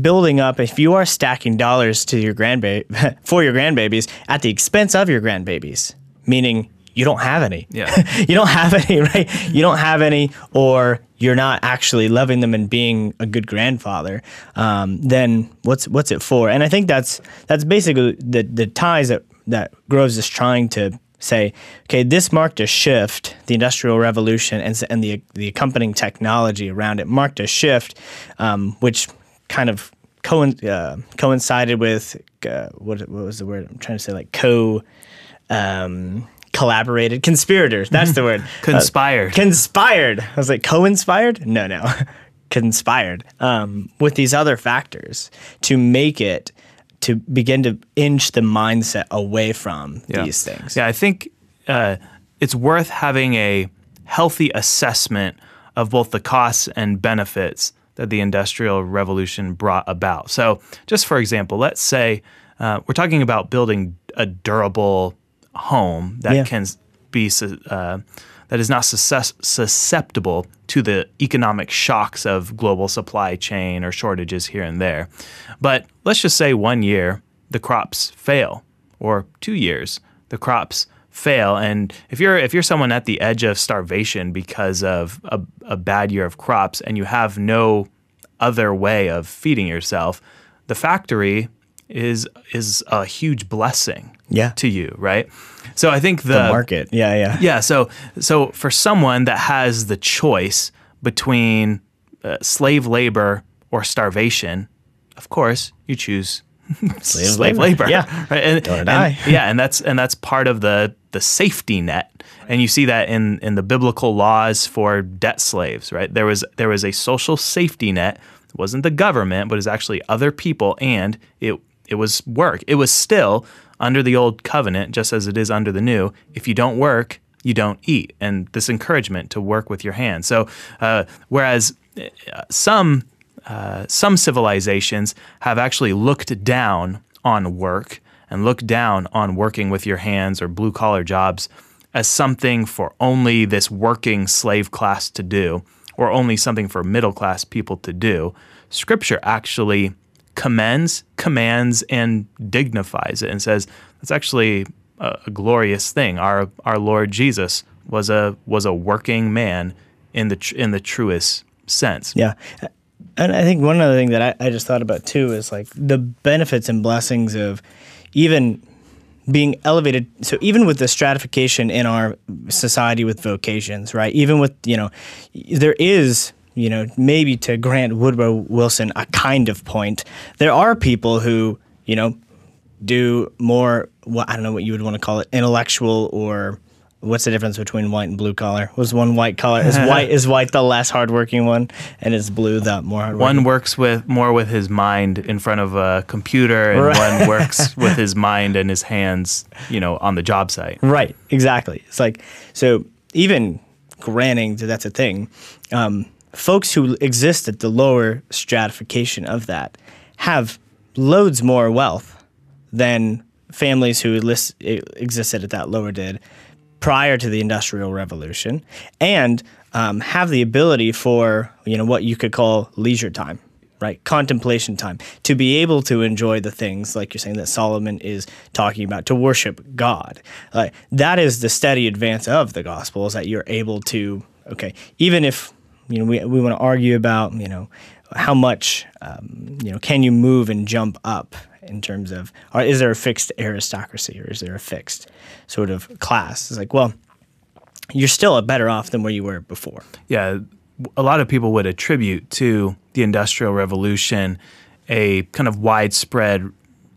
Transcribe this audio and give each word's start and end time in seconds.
building 0.00 0.40
up, 0.40 0.60
if 0.60 0.78
you 0.78 0.94
are 0.94 1.04
stacking 1.04 1.56
dollars 1.56 2.04
to 2.06 2.18
your 2.18 2.34
grandbaby 2.34 3.18
for 3.24 3.42
your 3.42 3.52
grandbabies 3.52 4.10
at 4.28 4.42
the 4.42 4.50
expense 4.50 4.94
of 4.94 5.08
your 5.08 5.20
grandbabies, 5.20 5.94
meaning 6.26 6.70
you 6.94 7.04
don't 7.04 7.20
have 7.20 7.42
any. 7.42 7.66
Yeah. 7.70 7.92
you 8.18 8.34
don't 8.34 8.48
have 8.48 8.72
any, 8.72 9.00
right? 9.00 9.48
You 9.50 9.62
don't 9.62 9.78
have 9.78 10.00
any, 10.00 10.30
or 10.52 11.00
you're 11.24 11.34
not 11.34 11.60
actually 11.62 12.08
loving 12.08 12.40
them 12.40 12.54
and 12.54 12.68
being 12.68 13.14
a 13.18 13.26
good 13.26 13.46
grandfather. 13.46 14.22
Um, 14.56 15.00
then 15.00 15.50
what's 15.62 15.88
what's 15.88 16.10
it 16.10 16.22
for? 16.22 16.50
And 16.50 16.62
I 16.62 16.68
think 16.68 16.86
that's 16.86 17.20
that's 17.46 17.64
basically 17.64 18.16
the 18.20 18.42
the 18.42 18.66
ties 18.66 19.08
that 19.08 19.22
that 19.46 19.72
Groves 19.88 20.18
is 20.18 20.28
trying 20.28 20.68
to 20.70 20.98
say. 21.18 21.52
Okay, 21.84 22.02
this 22.02 22.32
marked 22.32 22.60
a 22.60 22.66
shift. 22.66 23.36
The 23.46 23.54
Industrial 23.54 23.98
Revolution 23.98 24.60
and 24.60 24.80
and 24.90 25.02
the 25.02 25.22
the 25.34 25.48
accompanying 25.48 25.94
technology 25.94 26.70
around 26.70 27.00
it 27.00 27.08
marked 27.08 27.40
a 27.40 27.46
shift, 27.46 27.98
um, 28.38 28.76
which 28.80 29.08
kind 29.48 29.70
of 29.70 29.90
coin, 30.22 30.54
uh, 30.66 30.98
coincided 31.16 31.80
with 31.80 32.20
uh, 32.46 32.68
what 32.76 33.00
what 33.08 33.24
was 33.24 33.38
the 33.38 33.46
word 33.46 33.66
I'm 33.70 33.78
trying 33.78 33.98
to 33.98 34.04
say 34.04 34.12
like 34.12 34.32
co. 34.32 34.82
Um, 35.50 36.26
collaborated. 36.54 37.22
Conspirators 37.22 37.90
that's 37.90 38.12
the 38.12 38.22
word. 38.22 38.42
Conspired. 38.62 39.32
Uh, 39.32 39.34
conspired. 39.34 40.20
I 40.20 40.36
was 40.36 40.48
like 40.48 40.62
co-inspired? 40.62 41.46
No 41.46 41.66
no. 41.66 41.84
Conspired 42.50 43.24
um, 43.40 43.90
with 43.98 44.14
these 44.14 44.32
other 44.32 44.56
factors 44.56 45.30
to 45.62 45.76
make 45.76 46.20
it 46.20 46.52
to 47.00 47.16
begin 47.16 47.62
to 47.64 47.78
inch 47.96 48.32
the 48.32 48.40
mindset 48.40 49.04
away 49.10 49.52
from 49.52 50.00
these 50.08 50.42
things. 50.44 50.76
Yeah, 50.76 50.86
I 50.86 50.92
think 50.92 51.28
uh, 51.68 51.96
it's 52.40 52.54
worth 52.54 52.88
having 52.88 53.34
a 53.34 53.68
healthy 54.04 54.50
assessment 54.54 55.36
of 55.76 55.90
both 55.90 56.12
the 56.12 56.20
costs 56.20 56.68
and 56.76 57.02
benefits 57.02 57.72
that 57.96 58.10
the 58.10 58.20
Industrial 58.20 58.82
Revolution 58.84 59.54
brought 59.54 59.84
about. 59.86 60.30
So, 60.30 60.60
just 60.86 61.06
for 61.06 61.18
example, 61.18 61.58
let's 61.58 61.80
say 61.80 62.22
uh, 62.58 62.80
we're 62.86 62.94
talking 62.94 63.22
about 63.22 63.50
building 63.50 63.96
a 64.16 64.26
durable 64.26 65.14
home 65.56 66.18
that 66.20 66.34
Yeah. 66.34 66.44
can 66.44 66.66
be 67.10 67.30
uh, 67.70 67.98
that 68.48 68.60
is 68.60 68.68
not 68.68 68.84
susceptible 68.84 70.46
to 70.66 70.82
the 70.82 71.08
economic 71.20 71.70
shocks 71.70 72.26
of 72.26 72.56
global 72.56 72.88
supply 72.88 73.36
chain 73.36 73.84
or 73.84 73.92
shortages 73.92 74.46
here 74.46 74.62
and 74.62 74.80
there. 74.80 75.08
But 75.60 75.86
let's 76.04 76.20
just 76.20 76.36
say 76.36 76.54
one 76.54 76.82
year 76.82 77.22
the 77.50 77.58
crops 77.58 78.10
fail, 78.16 78.62
or 78.98 79.26
two 79.40 79.54
years 79.54 80.00
the 80.28 80.38
crops 80.38 80.86
fail, 81.10 81.56
and 81.56 81.92
if 82.10 82.18
you're 82.20 82.36
if 82.38 82.52
you're 82.52 82.62
someone 82.62 82.92
at 82.92 83.04
the 83.04 83.20
edge 83.20 83.44
of 83.44 83.58
starvation 83.58 84.32
because 84.32 84.82
of 84.82 85.20
a, 85.24 85.40
a 85.62 85.76
bad 85.76 86.10
year 86.10 86.24
of 86.24 86.36
crops 86.38 86.80
and 86.80 86.96
you 86.96 87.04
have 87.04 87.38
no 87.38 87.86
other 88.40 88.74
way 88.74 89.08
of 89.08 89.26
feeding 89.26 89.66
yourself, 89.66 90.20
the 90.66 90.74
factory 90.74 91.48
is 91.88 92.28
is 92.52 92.82
a 92.88 93.04
huge 93.04 93.48
blessing 93.48 94.13
Yeah. 94.28 94.50
to 94.56 94.68
you, 94.68 94.94
right? 94.98 95.28
So 95.74 95.90
I 95.90 96.00
think 96.00 96.22
the 96.22 96.48
market 96.48 96.88
yeah 96.92 97.14
yeah 97.14 97.38
yeah. 97.40 97.60
So 97.60 97.88
so 98.20 98.48
for 98.52 98.70
someone 98.70 99.24
that 99.24 99.38
has 99.38 99.86
the 99.86 99.96
choice 99.96 100.72
between 101.02 101.80
uh, 102.22 102.38
slave 102.42 102.86
labor 102.86 103.42
or 103.70 103.84
starvation, 103.84 104.68
of 105.16 105.28
course 105.28 105.72
you 105.86 105.96
choose 105.96 106.42
slave, 107.02 107.38
labor. 107.58 107.60
labor. 107.60 107.90
Yeah. 107.90 108.26
Right. 108.30 108.42
And, 108.44 108.62
Don't 108.64 108.78
and- 108.78 108.86
die. 108.86 109.18
yeah, 109.26 109.50
and 109.50 109.58
that's 109.58 109.80
and 109.80 109.98
that's 109.98 110.14
part 110.14 110.46
of 110.48 110.60
the 110.60 110.94
the 111.12 111.20
safety 111.20 111.80
net. 111.80 112.10
And 112.48 112.60
you 112.60 112.68
see 112.68 112.86
that 112.86 113.08
in 113.08 113.38
in 113.40 113.54
the 113.54 113.62
biblical 113.62 114.14
laws 114.14 114.66
for 114.66 115.02
debt 115.02 115.40
slaves, 115.40 115.92
right? 115.92 116.12
There 116.12 116.26
was 116.26 116.44
there 116.56 116.68
was 116.68 116.84
a 116.84 116.92
social 116.92 117.36
safety 117.36 117.92
net. 117.92 118.18
It 118.48 118.58
wasn't 118.58 118.82
the 118.82 118.90
government, 118.90 119.48
but 119.48 119.54
it 119.56 119.58
was 119.58 119.66
actually 119.66 120.00
other 120.08 120.30
people, 120.32 120.76
and 120.80 121.18
it 121.40 121.58
it 121.88 121.96
was 121.96 122.22
work. 122.26 122.62
It 122.66 122.76
was 122.76 122.90
still 122.90 123.44
under 123.80 124.02
the 124.02 124.16
old 124.16 124.42
covenant, 124.42 124.94
just 124.94 125.12
as 125.12 125.26
it 125.26 125.36
is 125.36 125.50
under 125.50 125.72
the 125.72 125.80
new. 125.80 126.12
If 126.34 126.46
you 126.48 126.54
don't 126.54 126.78
work, 126.78 127.20
you 127.42 127.54
don't 127.54 127.78
eat, 127.82 128.14
and 128.20 128.48
this 128.48 128.68
encouragement 128.68 129.30
to 129.30 129.40
work 129.40 129.68
with 129.68 129.84
your 129.84 129.92
hands. 129.92 130.26
So, 130.26 130.48
uh, 130.80 131.04
whereas 131.28 131.76
uh, 131.98 132.42
some 132.50 133.02
uh, 133.46 133.84
some 133.88 134.16
civilizations 134.16 135.14
have 135.40 135.58
actually 135.58 135.92
looked 135.92 136.42
down 136.42 137.02
on 137.24 137.56
work 137.56 138.00
and 138.30 138.44
looked 138.44 138.66
down 138.66 139.06
on 139.12 139.36
working 139.36 139.68
with 139.68 139.84
your 139.84 139.98
hands 139.98 140.40
or 140.40 140.48
blue 140.48 140.72
collar 140.72 141.04
jobs 141.04 141.48
as 141.92 142.08
something 142.08 142.64
for 142.64 142.94
only 143.00 143.44
this 143.44 143.70
working 143.70 144.26
slave 144.26 144.70
class 144.70 145.10
to 145.10 145.22
do 145.22 145.62
or 145.96 146.10
only 146.10 146.36
something 146.36 146.68
for 146.68 146.82
middle 146.82 147.12
class 147.12 147.44
people 147.44 147.76
to 147.76 147.92
do. 147.92 148.34
Scripture 148.70 149.20
actually 149.22 149.92
commends, 150.34 151.04
commands, 151.16 151.82
and 151.90 152.26
dignifies 152.50 153.22
it 153.22 153.30
and 153.30 153.40
says 153.40 153.66
that's 154.00 154.10
actually 154.10 154.66
a, 154.98 155.18
a 155.26 155.30
glorious 155.30 155.92
thing. 155.92 156.18
Our 156.18 156.50
our 156.64 156.78
Lord 156.78 157.10
Jesus 157.10 157.64
was 157.88 158.10
a 158.10 158.36
was 158.46 158.64
a 158.64 158.72
working 158.72 159.32
man 159.32 159.74
in 160.12 160.28
the 160.28 160.36
tr- 160.36 160.56
in 160.56 160.70
the 160.70 160.80
truest 160.80 161.44
sense. 161.66 162.14
Yeah. 162.16 162.34
And 163.16 163.34
I 163.34 163.42
think 163.42 163.62
one 163.62 163.80
other 163.80 163.94
thing 163.94 164.10
that 164.10 164.22
I, 164.40 164.46
I 164.46 164.50
just 164.50 164.66
thought 164.66 164.82
about 164.82 165.06
too 165.06 165.32
is 165.32 165.52
like 165.52 165.68
the 165.76 165.98
benefits 165.98 166.68
and 166.68 166.82
blessings 166.82 167.34
of 167.34 167.62
even 168.12 168.60
being 169.30 169.56
elevated. 169.64 170.10
So 170.22 170.36
even 170.40 170.66
with 170.66 170.78
the 170.78 170.88
stratification 170.88 171.70
in 171.70 171.86
our 171.86 172.16
society 172.48 173.04
with 173.04 173.20
vocations, 173.20 173.94
right? 173.94 174.12
Even 174.12 174.38
with, 174.38 174.54
you 174.66 174.76
know, 174.76 174.90
there 175.50 175.74
is, 175.78 176.32
you 176.54 176.70
know, 176.70 176.86
maybe 176.96 177.36
to 177.38 177.56
Grant 177.56 177.96
Woodrow 177.96 178.32
Wilson 178.48 178.92
a 178.96 179.06
kind 179.06 179.48
of 179.48 179.64
point, 179.64 180.04
there 180.38 180.52
are 180.52 180.74
people 180.76 181.20
who, 181.20 181.58
you 181.84 181.96
know, 181.96 182.16
do 182.84 183.32
more, 183.38 183.88
what 184.04 184.28
I 184.28 184.34
don't 184.34 184.42
know 184.42 184.52
what 184.52 184.64
you 184.64 184.72
would 184.72 184.82
want 184.82 184.94
to 184.94 185.00
call 185.00 185.20
it, 185.20 185.28
intellectual 185.32 186.10
or 186.12 186.60
what's 187.00 187.24
the 187.24 187.30
difference 187.30 187.58
between 187.58 187.90
white 187.90 188.08
and 188.08 188.16
blue 188.16 188.32
collar? 188.34 188.70
Was 188.76 188.94
one 188.94 189.14
white 189.16 189.36
collar? 189.36 189.60
Is 189.62 189.76
white 189.78 190.10
is 190.10 190.26
white 190.26 190.52
the 190.52 190.62
less 190.62 190.90
hardworking 190.90 191.44
one, 191.46 191.70
and 192.00 192.14
is 192.14 192.30
blue 192.30 192.60
the 192.60 192.82
more 192.82 193.00
hardworking? 193.02 193.36
One 193.36 193.44
works 193.44 193.76
with 193.78 194.06
more 194.08 194.32
with 194.32 194.48
his 194.48 194.68
mind 194.70 195.18
in 195.18 195.38
front 195.38 195.60
of 195.60 195.74
a 195.74 196.04
computer, 196.06 196.72
and 196.72 196.82
Right. 196.82 197.18
one 197.20 197.28
works 197.28 197.76
with 197.76 197.96
his 197.96 198.14
mind 198.16 198.56
and 198.56 198.68
his 198.70 198.82
hands, 198.82 199.44
you 199.70 199.80
know, 199.80 199.96
on 199.98 200.14
the 200.14 200.22
job 200.22 200.50
site. 200.50 200.78
Right, 200.82 201.14
exactly. 201.30 201.82
It's 201.88 202.00
like 202.00 202.22
so 202.52 202.84
even 203.12 203.60
granting 204.00 204.56
that 204.56 204.66
that's 204.66 204.84
a 204.84 204.90
thing, 204.90 205.28
um, 205.72 206.04
folks 206.34 206.72
who 206.72 206.96
exist 207.00 207.48
at 207.48 207.60
the 207.60 207.68
lower 207.68 208.22
stratification 208.30 209.24
of 209.24 209.46
that 209.46 209.78
have 210.16 210.58
loads 210.96 211.42
more 211.42 211.70
wealth 211.70 212.24
than 212.72 213.24
families 213.50 214.00
who 214.00 214.20
list, 214.20 214.54
existed 214.60 215.44
at 215.44 215.50
that 215.50 215.68
lower 215.68 215.92
did 215.92 216.20
prior 216.80 217.16
to 217.16 217.30
the 217.30 217.40
industrial 217.40 217.92
revolution 217.92 218.64
and 219.00 219.42
um, 219.72 220.00
have 220.00 220.28
the 220.28 220.42
ability 220.42 220.92
for 220.92 221.50
you 221.64 221.78
know 221.78 221.84
what 221.84 222.04
you 222.04 222.16
could 222.16 222.32
call 222.32 222.70
leisure 222.76 223.10
time 223.10 223.38
right? 223.80 224.02
Contemplation 224.04 224.76
time 224.76 224.98
to 225.24 225.34
be 225.34 225.56
able 225.56 225.82
to 225.82 226.00
enjoy 226.00 226.40
the 226.40 226.50
things 226.50 226.96
like 226.96 227.12
you're 227.12 227.18
saying 227.18 227.36
that 227.36 227.48
solomon 227.48 227.98
is 228.00 228.26
talking 228.52 228.84
about 228.84 229.06
to 229.06 229.14
worship 229.14 229.62
god. 229.76 230.22
Like 230.52 230.72
that 230.92 231.18
is 231.18 231.40
the 231.40 231.48
steady 231.48 231.86
advance 231.86 232.26
of 232.26 232.52
the 232.52 232.62
gospel 232.62 233.06
is 233.06 233.12
that 233.12 233.28
you're 233.28 233.44
able 233.46 233.80
to 233.82 234.22
okay 234.46 234.74
even 234.98 235.24
if 235.24 235.53
you 235.88 235.98
know 235.98 236.04
we, 236.04 236.24
we 236.24 236.40
want 236.40 236.56
to 236.56 236.58
argue 236.58 236.96
about 236.96 237.32
you 237.34 237.48
know 237.48 237.68
how 238.14 238.34
much 238.34 238.86
um, 239.02 239.58
you 239.62 239.70
know 239.70 239.78
can 239.78 240.02
you 240.02 240.12
move 240.12 240.48
and 240.48 240.68
jump 240.68 240.98
up 241.04 241.34
in 241.62 241.80
terms 241.80 242.10
of 242.10 242.32
or 242.52 242.60
is 242.60 242.78
there 242.78 242.90
a 242.90 242.96
fixed 242.96 243.32
aristocracy 243.38 244.20
or 244.20 244.30
is 244.30 244.40
there 244.40 244.54
a 244.54 244.60
fixed 244.60 245.08
sort 245.46 245.70
of 245.70 245.88
class 245.98 246.50
it's 246.50 246.58
like 246.58 246.74
well 246.74 246.92
you're 247.92 248.08
still 248.08 248.36
a 248.36 248.42
better 248.42 248.68
off 248.68 248.90
than 248.90 249.02
where 249.02 249.12
you 249.12 249.24
were 249.24 249.40
before 249.40 249.82
Yeah, 250.08 250.38
a 250.96 251.02
lot 251.02 251.20
of 251.20 251.28
people 251.28 251.52
would 251.52 251.66
attribute 251.66 252.30
to 252.30 252.76
the 252.94 253.02
Industrial 253.02 253.52
Revolution 253.52 254.38
a 254.88 255.22
kind 255.24 255.48
of 255.48 255.58
widespread 255.58 256.50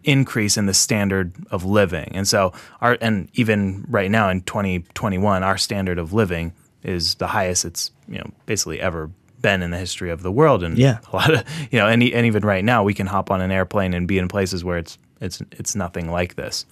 increase 0.04 0.58
in 0.58 0.66
the 0.66 0.74
standard 0.74 1.34
of 1.52 1.64
living. 1.64 2.12
And 2.14 2.28
so 2.28 2.54
our 2.82 2.98
and 3.02 3.30
even 3.34 3.86
right 3.88 4.10
now 4.10 4.30
in 4.30 4.42
2021 4.42 5.44
our 5.44 5.58
standard 5.58 6.00
of 6.00 6.14
living 6.14 6.54
is 6.84 7.16
the 7.16 7.28
highest 7.28 7.66
it's, 7.66 7.92
you 8.08 8.18
know, 8.20 8.30
basically 8.46 8.80
ever 8.82 9.10
been 9.42 9.62
in 9.62 9.72
the 9.72 9.78
history 9.78 10.10
of 10.10 10.24
the 10.24 10.32
world. 10.32 10.64
And 10.64 10.78
Yeah. 10.78 10.98
a 11.12 11.16
lot 11.16 11.34
of 11.34 11.44
you 11.72 11.80
know, 11.80 11.88
and, 11.88 12.02
e- 12.04 12.14
and 12.14 12.26
even 12.26 12.44
right 12.44 12.64
now, 12.64 12.84
we 12.84 12.94
can 12.94 13.08
hop 13.08 13.30
on 13.32 13.42
an 13.42 13.52
airplane 13.52 13.94
and 13.94 14.08
be 14.08 14.18
in 14.18 14.28
places 14.28 14.64
where 14.64 14.78
it's 14.78 14.98
it's 15.20 15.42
it's 15.52 15.76
nothing 15.76 16.12
like 16.12 16.36
this. 16.36 16.66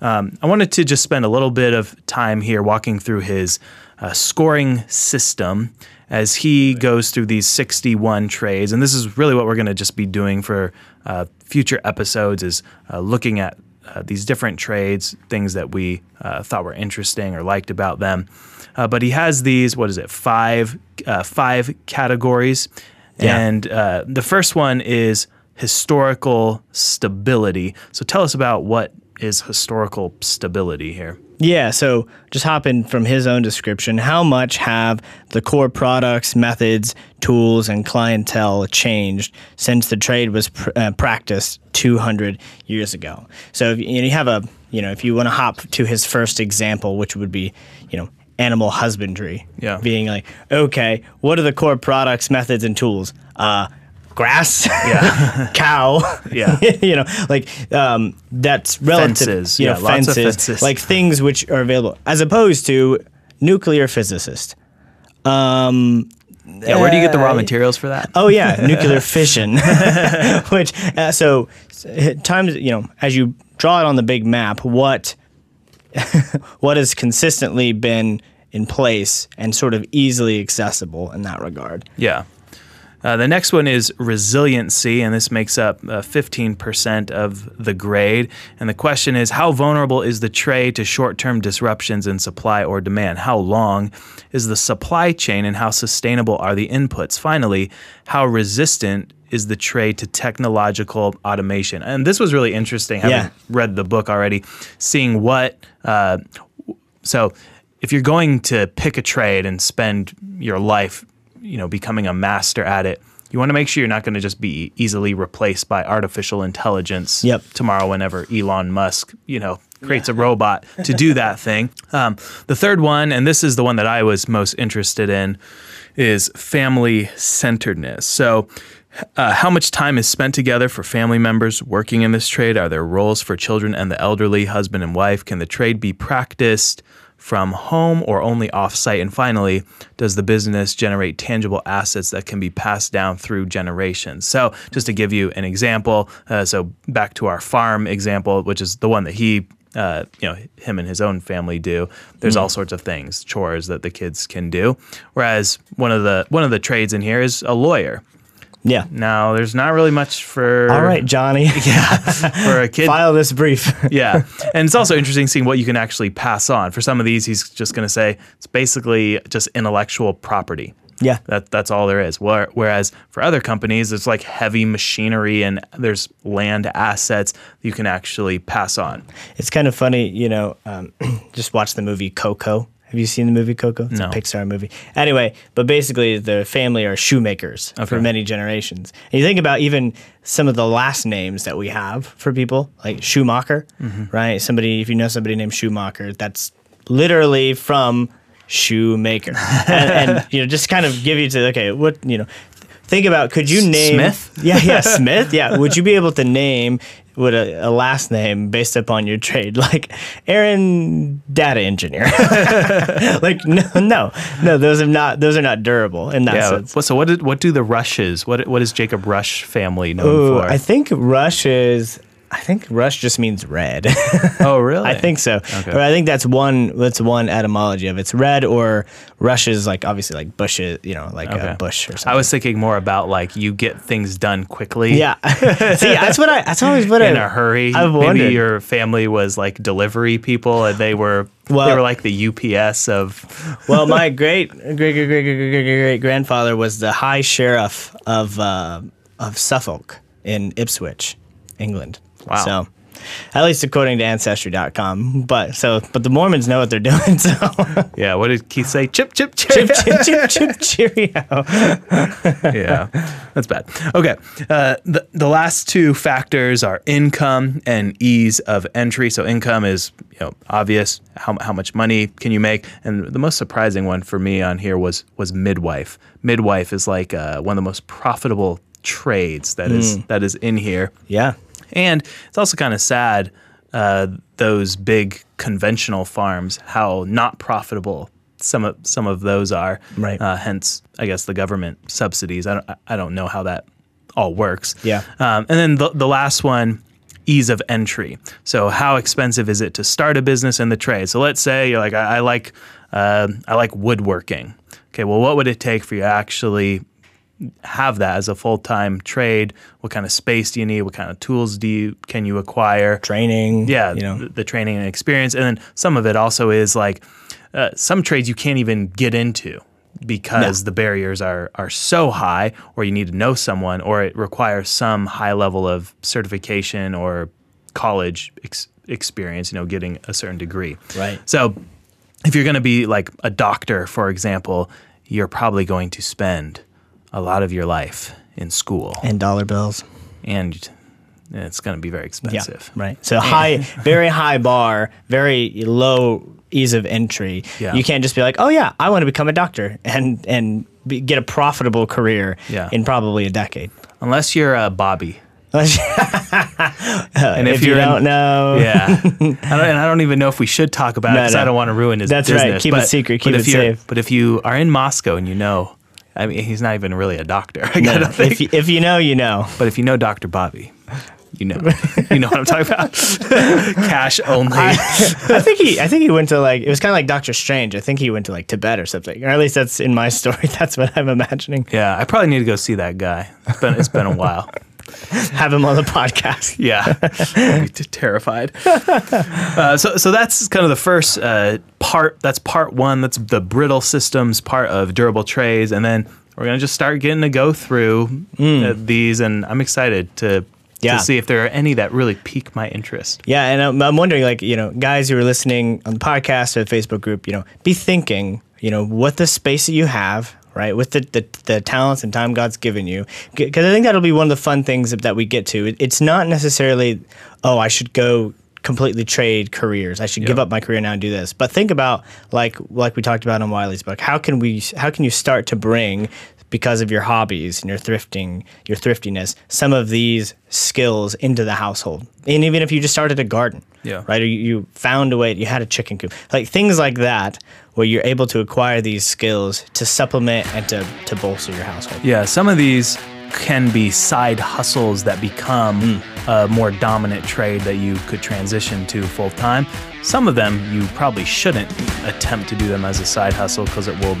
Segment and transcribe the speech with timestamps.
[0.00, 3.58] Um, I wanted to just spend a little bit of time here walking through his
[4.00, 5.72] uh, scoring system
[6.10, 9.74] as he goes through these 61 trades, and this is really what we're going to
[9.74, 10.72] just be doing for
[11.06, 12.62] uh, future episodes is
[12.92, 17.42] uh, looking at uh, these different trades, things that we uh, thought were interesting or
[17.42, 18.26] liked about them.
[18.76, 22.68] Uh, but he has these, what is it, five uh, five categories,
[23.18, 23.38] Yeah.
[23.38, 27.74] and uh, the first one is historical stability.
[27.92, 31.18] So tell us about what is historical stability here.
[31.38, 35.00] Yeah, so just hopping from his own description, how much have
[35.30, 41.60] the core products, methods, tools, and clientele changed since the trade was pr- uh, practiced
[41.72, 43.26] 200 years ago?
[43.52, 46.04] So if you, you have a, you know, if you want to hop to his
[46.06, 47.52] first example, which would be,
[47.90, 49.78] you know, animal husbandry, Yeah.
[49.82, 53.12] being like, okay, what are the core products, methods, and tools?
[53.36, 53.66] Uh,
[54.14, 55.50] grass, Yeah.
[55.54, 56.00] cow,
[56.32, 56.58] Yeah.
[56.82, 59.16] you know, like um, that's relative.
[59.26, 60.62] Fences, you know, yeah, fences, fences.
[60.62, 62.98] like things which are available, as opposed to
[63.40, 64.54] nuclear physicist.
[65.24, 66.08] Um,
[66.46, 68.10] Yeah, where do you get the raw Uh, materials for that?
[68.14, 69.56] oh yeah, nuclear fission.
[70.50, 71.48] which uh, so
[72.22, 75.14] times you know as you draw it on the big map, what
[76.60, 78.20] what has consistently been
[78.52, 81.88] in place and sort of easily accessible in that regard.
[81.96, 82.24] Yeah.
[83.04, 88.30] Uh, the next one is resiliency, and this makes up uh, 15% of the grade.
[88.58, 92.64] And the question is how vulnerable is the trade to short term disruptions in supply
[92.64, 93.18] or demand?
[93.18, 93.92] How long
[94.32, 97.18] is the supply chain, and how sustainable are the inputs?
[97.18, 97.70] Finally,
[98.06, 101.82] how resistant is the trade to technological automation?
[101.82, 103.28] And this was really interesting, having Yeah.
[103.50, 104.42] read the book already,
[104.78, 105.58] seeing what.
[105.84, 106.18] Uh,
[107.02, 107.32] so
[107.82, 111.04] if you're going to pick a trade and spend your life,
[111.44, 114.14] you know, becoming a master at it, you want to make sure you're not going
[114.14, 117.42] to just be easily replaced by artificial intelligence Yep.
[117.52, 121.68] tomorrow whenever Elon Musk, you know, creates a robot to do that thing.
[121.92, 125.36] Um, the third one, and this is the one that I was most interested in,
[125.96, 128.06] is family centeredness.
[128.06, 128.48] So,
[129.16, 132.56] uh, how much time is spent together for family members working in this trade?
[132.56, 135.24] Are there roles for children and the elderly, husband and wife?
[135.24, 136.80] Can the trade be practiced
[137.24, 139.00] from home or only offsite?
[139.00, 139.62] And finally,
[139.96, 144.26] does the business generate tangible assets that can be passed down through generations?
[144.26, 148.60] So, just to give you an example, uh, so back to our farm example, which
[148.60, 151.88] is the one that he uh, you know him and his own family do.
[152.20, 154.76] There's all sorts of things, chores that the kids can do.
[155.14, 158.02] Whereas one of the one of the trades in here is a lawyer.
[158.64, 158.86] Yeah.
[158.90, 161.44] Now, there's not really much for All right, Johnny.
[161.66, 161.96] Yeah.
[161.98, 162.86] For a kid.
[162.86, 163.72] File this brief.
[163.90, 164.24] yeah,
[164.54, 166.70] and it's also interesting seeing what you can actually pass on.
[166.72, 170.72] For some of these, he's just going to say it's basically just intellectual property.
[171.00, 171.18] yeah.
[171.26, 172.20] That that's all there is.
[172.20, 178.38] Whereas for other companies, it's like heavy machinery and there's land assets you can actually
[178.38, 179.02] pass on.
[179.36, 180.56] It's kind of funny, you know.
[180.64, 180.92] Um,
[181.32, 182.68] just watch the movie Coco.
[182.86, 183.88] Have you seen the movie Coco?
[183.90, 184.06] It's No.
[184.06, 184.70] a Pixar movie.
[184.94, 188.92] Anyway, but basically, the family are shoemakers for many generations.
[189.10, 189.92] And you think about even
[190.22, 194.04] some of the last names that we have for people, like Schumacher, Mm-hmm.
[194.12, 194.40] right?
[194.40, 196.52] Somebody, if you know somebody named Schumacher, that's
[196.88, 198.08] literally from
[198.46, 199.32] shoemaker.
[199.68, 202.26] and, and you know, just kind of give you to okay, what you know.
[202.86, 204.38] Think about could you name Smith?
[204.42, 205.32] Yeah, yeah, Smith.
[205.32, 206.78] Yeah, would you be able to name
[207.14, 209.92] what a, a last name based upon your trade, like
[210.26, 212.04] Aaron, data engineer?
[213.22, 214.58] like no, no, no.
[214.58, 215.20] Those are not.
[215.20, 216.48] Those are not durable in that Yeah.
[216.50, 216.74] sense.
[216.74, 218.26] well, So what did, what do the Rushes?
[218.26, 220.46] What what is Jacob Rush family known Ooh, for?
[220.46, 222.00] I think Rush is.
[222.34, 223.86] I think rush just means red.
[224.40, 224.88] oh, really?
[224.88, 225.36] I think so.
[225.36, 225.70] Okay.
[225.70, 226.76] I think that's one.
[226.76, 228.00] That's one etymology of it.
[228.00, 228.86] it's red or
[229.20, 231.52] rushes, like obviously like bushes, you know, like uh, okay.
[231.52, 232.12] a bush or something.
[232.12, 234.94] I was thinking more about like you get things done quickly.
[234.94, 235.14] Yeah.
[235.76, 236.42] See, that's what I.
[236.42, 237.72] That's always what in a hurry.
[237.72, 238.14] I've wondered.
[238.14, 242.28] Maybe your family was like delivery people, and they were well, they were like the
[242.28, 243.64] UPS of.
[243.68, 248.40] well, my great great great great great great great grandfather was the high sheriff of
[248.40, 248.82] uh,
[249.20, 251.16] of Suffolk in Ipswich,
[251.58, 252.00] England.
[252.26, 252.44] Wow.
[252.44, 252.68] So,
[253.34, 255.22] at least according to Ancestry.com.
[255.22, 257.18] But so, but the Mormons know what they're doing.
[257.18, 257.32] So,
[257.96, 258.86] Yeah, what did Keith say?
[258.86, 259.76] Chip chip chip chip.
[259.84, 261.44] chip chip chip cheerio.
[262.42, 262.88] yeah,
[263.34, 263.68] that's bad.
[263.94, 264.16] Okay,
[264.48, 269.10] uh, the the last two factors are income and ease of entry.
[269.10, 271.00] So income is you know obvious.
[271.16, 272.66] How how much money can you make?
[272.84, 275.98] And the most surprising one for me on here was was midwife.
[276.22, 280.56] Midwife is like uh, one of the most profitable trades that is that is in
[280.56, 280.90] here.
[281.08, 281.34] Yeah.
[281.74, 283.30] And it's also kind of sad
[283.72, 284.06] uh,
[284.36, 288.08] those big conventional farms how not profitable
[288.38, 289.80] some of some of those are.
[289.96, 290.20] Right.
[290.20, 292.46] Uh, hence, I guess the government subsidies.
[292.46, 293.66] I don't I don't know how that
[294.16, 294.74] all works.
[294.84, 295.02] Yeah.
[295.18, 296.82] Um, and then the the last one.
[297.26, 298.18] Ease of entry.
[298.44, 301.08] So, how expensive is it to start a business in the trade?
[301.08, 302.52] So, let's say you're like, I, I like,
[302.92, 304.52] uh, I like woodworking.
[304.88, 306.82] Okay, well, what would it take for you to actually
[307.64, 309.52] have that as a full time trade?
[309.80, 310.82] What kind of space do you need?
[310.82, 312.98] What kind of tools do you can you acquire?
[312.98, 313.68] Training.
[313.68, 314.18] yeah, You know.
[314.18, 317.04] the, the training and experience, and then some of it also is like
[317.52, 319.60] uh, some trades you can't even get into
[320.04, 324.16] because the barriers are are so high, or you need to know someone, or it
[324.16, 327.28] requires some high level of certification or
[327.74, 329.52] college ex- experience.
[329.52, 330.76] You know, getting a certain degree.
[330.96, 331.20] Right.
[331.28, 331.54] So,
[332.24, 334.70] if you're going to be like a doctor, for example,
[335.06, 336.60] you're probably going to spend
[337.14, 339.84] a lot of your life in school, And dollar bills.
[340.24, 340.68] and
[341.32, 342.70] it's going to be very expensive.
[342.76, 342.98] Right.
[343.04, 347.44] So high, very high bar, very low ease of entry.
[347.58, 347.74] Yeah.
[347.74, 350.66] You can't just be like, oh yeah, I want to become a doctor and and
[350.86, 352.68] be, get a profitable career Yeah.
[352.72, 353.70] in probably a decade.
[354.00, 355.18] Unless you're a Bobby.
[355.54, 360.18] and if if, you you're in- don't know, Yeah, I don't, and I don't even
[360.18, 361.40] know if we should talk about it because no.
[361.42, 362.44] I don't want to ruin his That's right.
[362.54, 362.62] business.
[362.64, 363.20] Keep it secret.
[363.20, 363.86] Keep it safe.
[363.86, 365.76] But if you are in Moscow and you know,
[366.16, 367.62] I mean, he's not even really a doctor.
[367.74, 368.32] I no, gotta think.
[368.32, 369.46] if you, if you know, you know.
[369.58, 370.28] but if you know Dr.
[370.28, 370.72] Bobby,
[371.38, 371.56] you know,
[372.10, 372.92] you know what I'm talking about.
[373.88, 374.56] Cash only.
[374.56, 377.06] I, I think he I think he went to like it was kind of like
[377.06, 377.74] Doctor Strange.
[377.74, 380.08] I think he went to like Tibet or something, or at least that's in my
[380.08, 380.46] story.
[380.58, 381.66] That's what I'm imagining.
[381.72, 383.30] yeah, I probably need to go see that guy.
[383.48, 384.50] It's been it's been a while.
[385.32, 386.56] Have him on the podcast.
[386.64, 386.96] Yeah,
[387.36, 388.52] I'd be terrified.
[389.56, 392.18] Uh, so, so that's kind of the first uh, part.
[392.20, 393.00] That's part one.
[393.00, 397.20] That's the brittle systems part of Durable Trades, and then we're gonna just start getting
[397.22, 399.20] to go through uh, these.
[399.20, 400.44] And I'm excited to
[400.80, 400.98] Yeah.
[400.98, 403.22] to see if there are any that really pique my interest.
[403.26, 406.56] Yeah, and I'm, I'm wondering, like, you know, guys who are listening on the podcast
[406.56, 409.86] or the Facebook group, you know, be thinking, you know, what the space that you
[409.86, 413.06] have, right, with the, the, the talents and time God's given you.
[413.34, 415.66] Because I think that'll be one of the fun things that we get to.
[415.66, 417.00] It, it's not necessarily,
[417.42, 420.00] oh, I should go completely trade careers.
[420.00, 421.32] I should give up my career now and do this.
[421.34, 424.00] But think about like like we talked about in Wiley's book.
[424.00, 426.08] How can we how can you start to bring
[426.54, 431.52] because of your hobbies and your thrifting, your thriftiness, some of these skills into the
[431.54, 432.06] household.
[432.28, 434.04] And even if you just started a garden, Yeah.
[434.06, 434.22] right?
[434.22, 437.42] Or you, you found a way, you had a chicken coop, like things like that,
[437.72, 442.04] where you're able to acquire these skills to supplement and to, to bolster your household.
[442.04, 442.98] Yeah, some of these
[443.32, 449.02] can be side hustles that become a more dominant trade that you could transition to
[449.02, 449.66] full time.
[450.04, 451.68] Some of them you probably shouldn't
[452.04, 454.14] attempt to do them as a side hustle because it will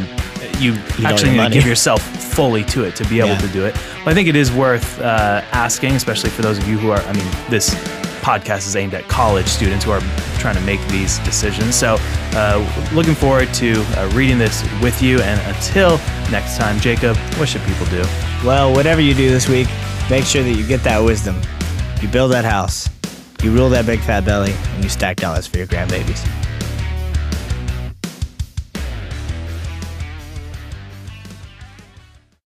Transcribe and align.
you 0.60 0.72
all 1.00 1.06
actually 1.06 1.32
need 1.32 1.44
to 1.48 1.50
give 1.50 1.66
yourself 1.66 2.02
fully 2.02 2.64
to 2.64 2.84
it 2.84 2.96
to 2.96 3.04
be 3.08 3.18
able 3.18 3.28
Yeah. 3.30 3.38
to 3.38 3.48
do 3.48 3.64
it. 3.64 3.74
But 4.04 4.10
I 4.10 4.14
think 4.14 4.28
it 4.28 4.36
is 4.36 4.50
worth 4.52 5.00
uh, 5.00 5.42
asking, 5.52 5.92
especially 5.94 6.30
for 6.30 6.42
those 6.42 6.58
of 6.58 6.66
you 6.68 6.78
who 6.78 6.90
are. 6.90 7.00
I 7.00 7.12
mean, 7.12 7.26
this 7.50 7.74
podcast 8.22 8.66
is 8.66 8.74
aimed 8.76 8.94
at 8.94 9.06
college 9.08 9.46
students 9.46 9.84
who 9.84 9.90
are 9.92 10.00
trying 10.38 10.54
to 10.56 10.60
make 10.62 10.80
these 10.88 11.18
decisions. 11.20 11.74
So, 11.74 11.96
uh, 12.32 12.88
looking 12.94 13.14
forward 13.14 13.52
to 13.54 13.72
uh, 13.98 14.10
reading 14.14 14.38
this 14.38 14.62
with 14.80 15.02
you. 15.02 15.20
And 15.20 15.38
until 15.54 15.98
next 16.30 16.56
time, 16.56 16.80
Jacob, 16.80 17.16
what 17.38 17.48
should 17.48 17.62
people 17.62 17.86
do? 17.86 18.02
Well, 18.44 18.72
whatever 18.74 19.00
you 19.00 19.14
do 19.14 19.28
this 19.30 19.48
week, 19.48 19.68
make 20.10 20.24
sure 20.24 20.42
that 20.42 20.52
you 20.52 20.66
get 20.66 20.82
that 20.84 20.98
wisdom. 20.98 21.40
You 22.00 22.08
build 22.08 22.32
that 22.32 22.44
house, 22.44 22.88
you 23.42 23.52
rule 23.52 23.68
that 23.70 23.86
big 23.86 24.00
fat 24.00 24.24
belly, 24.24 24.52
and 24.74 24.82
you 24.82 24.88
stack 24.90 25.16
dollars 25.16 25.46
for 25.46 25.58
your 25.58 25.66
grandbabies. 25.66 26.26